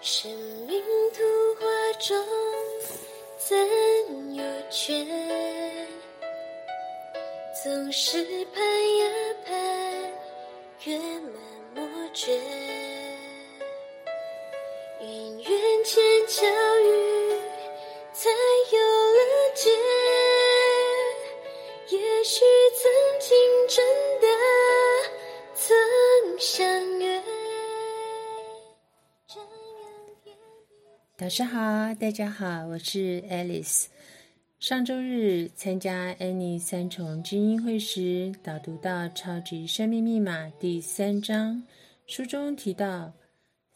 [0.00, 0.30] 生
[0.66, 0.80] 命
[1.12, 1.22] 图
[1.58, 1.66] 画
[1.98, 2.16] 中
[3.38, 3.56] 怎
[4.34, 5.04] 有缺？
[7.64, 8.24] 总是
[8.54, 8.62] 盼
[8.98, 9.04] 呀
[9.44, 9.54] 盼，
[10.84, 11.32] 月满
[11.74, 11.82] 莫
[12.14, 12.32] 缺。
[15.00, 16.84] 云缘千巧遇，
[31.26, 33.86] 老师好，大家好，我是 Alice。
[34.60, 41.60] 上周日参加 Annie 三重精英会时，导读到《超级生命密码》第三章，
[42.06, 43.12] 书中提到，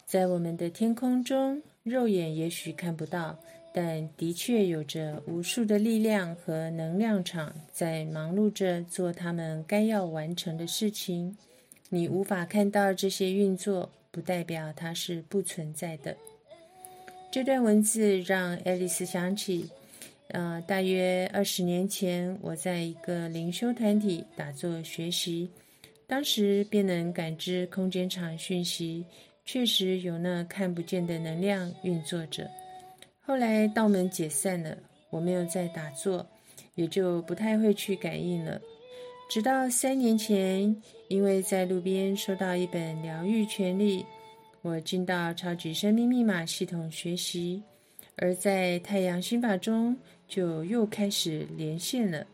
[0.06, 3.36] 在我们的天空中，肉眼也许看不到，
[3.74, 11.36] 但的确有着无数的力量和能量场在忙碌着做他们该要完成的事情。
[11.88, 16.16] 你无法看到这些运作，不代表它是不存在的。
[17.30, 19.70] 这段文字让爱丽丝想起，
[20.30, 25.48] 呃，大约二十年前，我在一个灵修团体打坐学习，
[26.08, 29.04] 当时便能感知空间场讯息，
[29.44, 32.50] 确实有那看不见的能量运作着。
[33.20, 34.76] 后来道门解散了，
[35.08, 36.26] 我没有再打坐，
[36.74, 38.60] 也就不太会去感应了。
[39.30, 40.74] 直到三年前，
[41.06, 44.02] 因为在路边收到一本《疗愈权利》。
[44.62, 47.62] 我进到超级生命密码系统学习，
[48.16, 49.96] 而在太阳心法中
[50.28, 52.26] 就又开始连线了，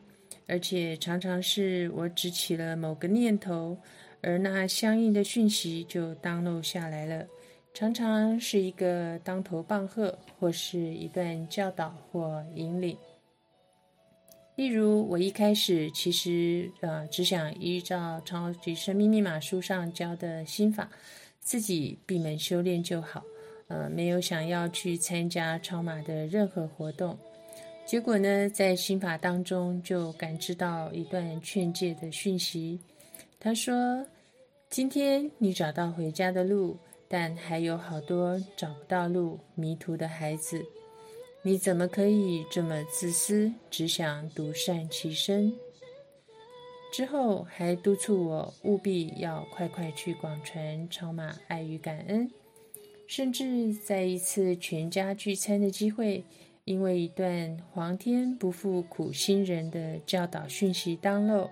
[0.49, 3.79] 而且常常是我只起了某个念头，
[4.23, 7.25] 而那相应的讯息就当漏下来了，
[7.73, 12.99] 常常是一个当头棒喝，或是一段教导或引领。
[14.57, 20.91] 例如，我一开始其实呃只想依照超级生命密码书上教的心法。
[21.47, 23.23] 自己闭门修炼就好，
[23.69, 27.17] 呃，没有想要去参加超马的任何活动。
[27.87, 32.81] 结果呢，在心法当中就感知到一段劝诫的讯息。
[33.39, 34.05] 他说
[34.69, 36.77] ：“今天你找到回家的路，
[37.07, 40.61] 但还有好多找不到路、迷途的孩子。
[41.43, 45.55] 你怎么可以这么自私，只想独善其身？”
[46.97, 52.27] 之后还督促我务必要快快去广传超马爱与感恩，
[53.07, 56.25] 甚至在一次全家聚餐的机会，
[56.65, 61.51] 因为一段皇天不负苦心人的教导讯息当漏，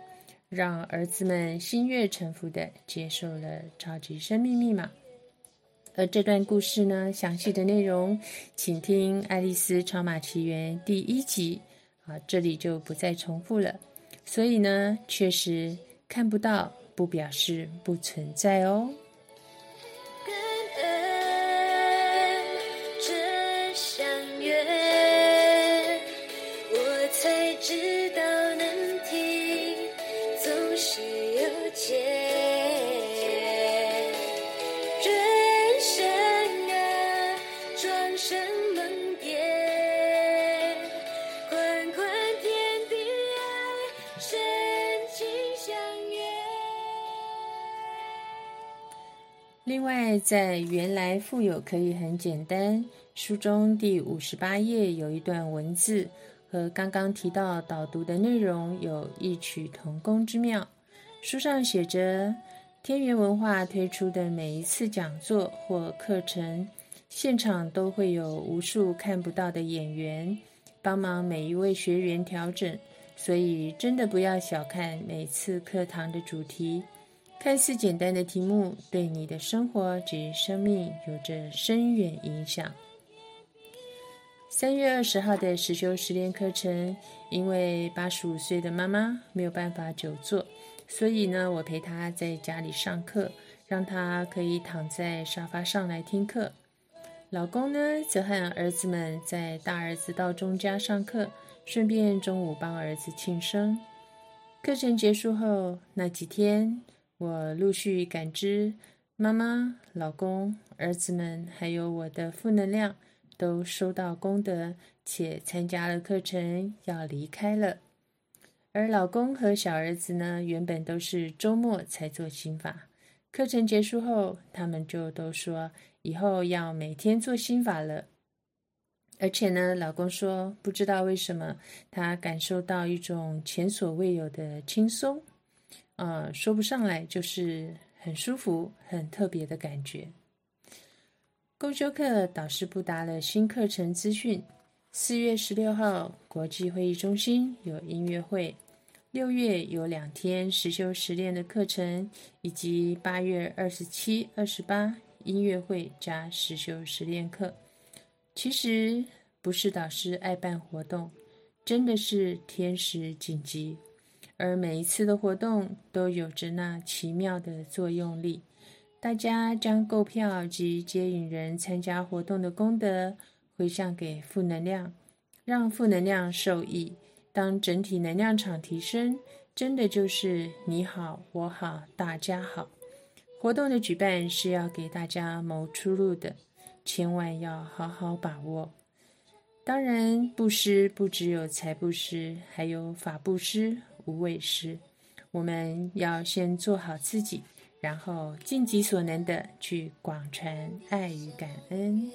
[0.49, 4.91] 让儿子们心悦诚服的接受了超级生命密码。
[5.95, 8.19] 而这段故事呢，详细的内容，
[8.57, 11.61] 请听《爱丽丝超马奇缘》第一集，
[12.07, 13.79] 啊，这里就不再重复了。
[14.27, 15.77] 所以呢，确实
[16.09, 18.91] 看不到，不表示不存在哦。
[20.27, 20.35] 感
[20.83, 22.45] 恩
[23.01, 24.05] 这相
[24.41, 24.53] 约，
[26.73, 28.23] 我才知道
[28.57, 29.77] 能听，
[30.43, 32.14] 总是有结。
[49.65, 56.07] 另外，在原来富有可以很简单书中第五十八页有一段文字，
[56.51, 60.69] 和刚刚提到导读的内容有异曲同工之妙。
[61.23, 62.35] 书上写着，
[62.83, 66.69] 天元文化推出的每一次讲座或课程，
[67.09, 70.37] 现场都会有无数看不到的演员
[70.83, 72.79] 帮忙每一位学员调整，
[73.17, 76.83] 所以真的不要小看每次课堂的主题。
[77.45, 82.73] 看似简单的题目，对你的生活及生命有着深远影响。
[84.49, 86.97] 三月二十号的实修实练课程，
[87.31, 90.43] 因为八十五岁的妈妈没有办法久坐，
[90.89, 93.31] 所以呢，我陪她在家里上课，
[93.69, 96.51] 让她可以躺在沙发上来听课。
[97.29, 101.29] 老公呢，则和儿子们在大儿子道中家上课，
[101.67, 103.79] 顺便中午帮儿子庆生。
[104.63, 106.81] 课程结束后那几天，
[107.25, 108.75] 我陆续感知
[109.17, 112.97] 妈妈、老公、儿子们，还有我的负能量，
[113.39, 114.75] 都收到功德，
[115.07, 117.79] 且参加了课程，要离开了。
[118.73, 122.89] 而老公和小儿子呢，原本都是周末才做心法，
[123.33, 125.71] 课程结束后，他们就都说
[126.03, 128.05] 以后要每天做心法了。
[129.19, 131.57] 而且呢，老公说不知道为什么
[131.91, 135.23] 他感受到一种前所未有的轻松，
[135.97, 140.09] 呃，说不上来，就是很舒服、很特别的感觉。
[141.57, 144.43] 公休课导师布达了新课程资讯。
[144.91, 148.55] 四月十六号，国际会议中心有音乐会；
[149.11, 152.09] 六月有两天实修实练的课程，
[152.43, 157.53] 以及八月二十七、二十八音乐会加实修实练课。
[158.37, 159.05] 其实
[159.41, 161.11] 不是导师爱办活动，
[161.65, 163.77] 真的是天时紧急。
[164.37, 168.43] 而每一次的活动都有着那奇妙的作用力。
[169.01, 173.17] 大家将购票及接引人参加活动的功德
[173.57, 174.93] 回向给负能量，
[175.45, 176.97] 让负能量受益。
[177.33, 179.19] 当整体能量场提升，
[179.55, 182.69] 真的就是你好我好大家好。
[183.41, 186.35] 活动的举办是要给大家谋出路的，
[186.85, 188.73] 千万要好好把握。
[189.65, 194.79] 当然，布施不只有财布施，还有法布施、无畏施。
[195.31, 197.43] 我们要先做好自己。
[197.81, 202.11] 然后尽己所能的去广传爱与感恩。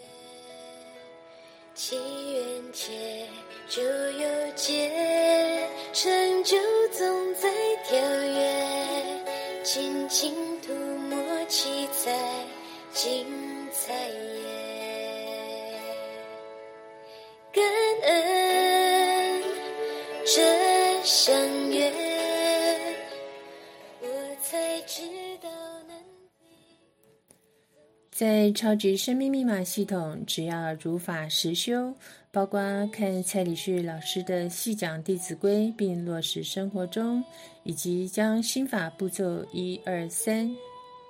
[1.75, 1.95] 祈
[2.33, 3.27] 愿结
[3.67, 4.89] 就有结，
[5.93, 6.57] 成就
[6.91, 7.47] 总在
[7.87, 12.43] 跳跃，轻轻涂抹七彩，
[12.91, 13.27] 精
[13.71, 15.79] 彩耶。
[17.53, 17.63] 感
[18.09, 19.43] 恩
[20.25, 21.31] 这相
[28.19, 31.93] 在超级生命密码系统，只要如法实修，
[32.31, 32.59] 包括
[32.91, 37.23] 看蔡礼旭老师的细讲《弟子规》，并落实生活中，
[37.63, 40.53] 以及将心法步骤一二三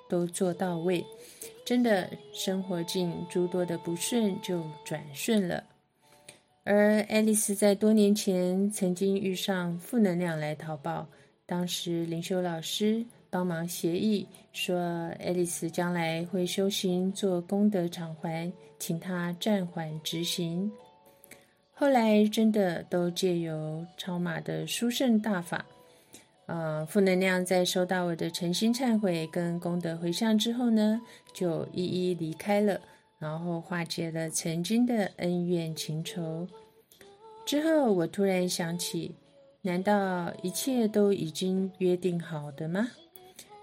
[0.08, 1.04] 都做到位，
[1.64, 5.64] 真的生活境诸多的不顺就转顺了。
[6.62, 11.08] 而爱丽丝在多年前曾经遇上负能量来淘宝，
[11.44, 13.04] 当时灵修老师。
[13.30, 14.76] 帮忙协议说，
[15.20, 20.70] 爱丽丝将来会修行做功德偿还，请她暂缓执行。
[21.72, 25.64] 后来真的都借由超马的殊胜大法，
[26.46, 31.00] 呃，负能量在收到我的诚心忏悔跟功德回向之后呢，
[31.32, 32.78] 就一一离开了，
[33.18, 36.46] 然后化解了曾经的恩怨情仇。
[37.46, 39.14] 之后我突然想起，
[39.62, 42.90] 难道一切都已经约定好的吗？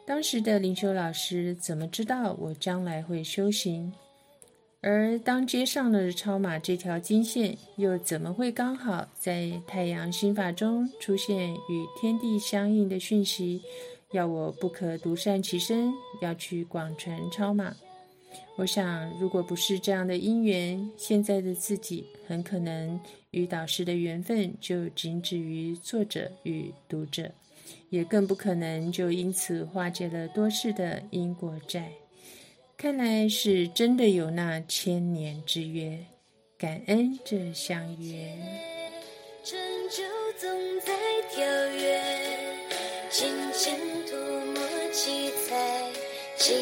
[0.07, 3.91] 当时的灵修老师怎么知道我将来会修行？
[4.79, 13.61] 而当接上了超马这条金线，又怎么会刚好在太阳心法中出现与天地相应的讯息，
[14.13, 17.75] 要我不可独善其身，要去广传超马？
[18.55, 22.97] 我想，如果不是这样的因缘，现在的自己很可能
[23.31, 27.29] 与导师的缘分就仅止于作者与读者。
[27.89, 31.91] 也更不可能就因此化解了多世的因果债。
[32.77, 35.97] 看来是真的有那千年之约，
[36.57, 38.37] 感恩这相约。
[39.43, 39.57] 成
[39.89, 40.03] 就
[40.37, 40.49] 总
[40.81, 40.93] 在
[41.33, 41.43] 跳
[41.75, 42.01] 跃，
[43.09, 43.73] 轻轻
[44.05, 44.15] 涂
[44.51, 44.61] 抹
[44.91, 45.91] 七彩，
[46.37, 46.55] 精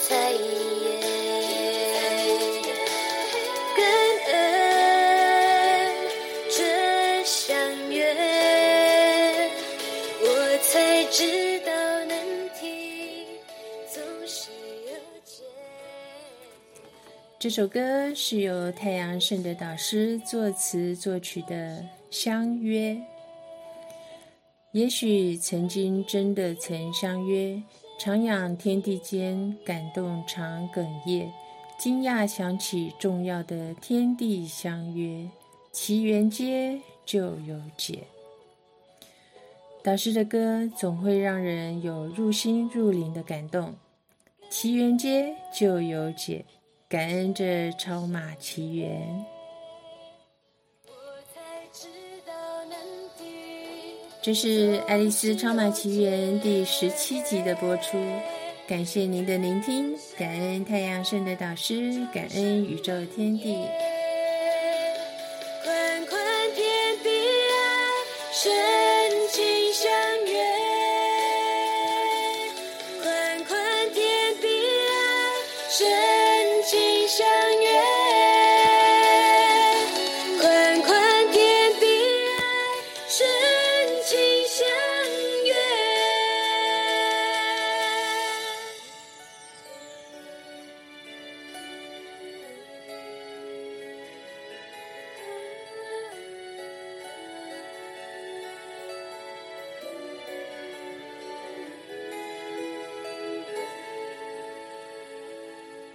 [0.00, 0.32] 彩
[17.44, 21.78] 这首歌是由太阳圣的导师作词作曲的
[22.10, 22.92] 《相约》。
[24.72, 27.62] 也许曾经真的曾相约，
[28.00, 31.28] 徜徉天地间，感动常哽咽，
[31.78, 35.28] 惊讶想起重要的天地相约，
[35.70, 38.04] 奇缘接就有解。
[39.82, 43.74] 导师的歌总会让人有入心入灵的感动，
[44.48, 46.42] 奇缘接就有解。
[46.86, 49.24] 感恩这超马奇缘，
[54.22, 57.98] 这是《爱丽丝超马奇缘》第十七集的播出。
[58.68, 63.54] 感谢您的聆听，感恩太阳圣的导师，感恩宇宙天地。
[65.64, 66.20] 宽宽
[66.54, 67.08] 天地，
[68.30, 68.52] 深
[69.32, 69.53] 情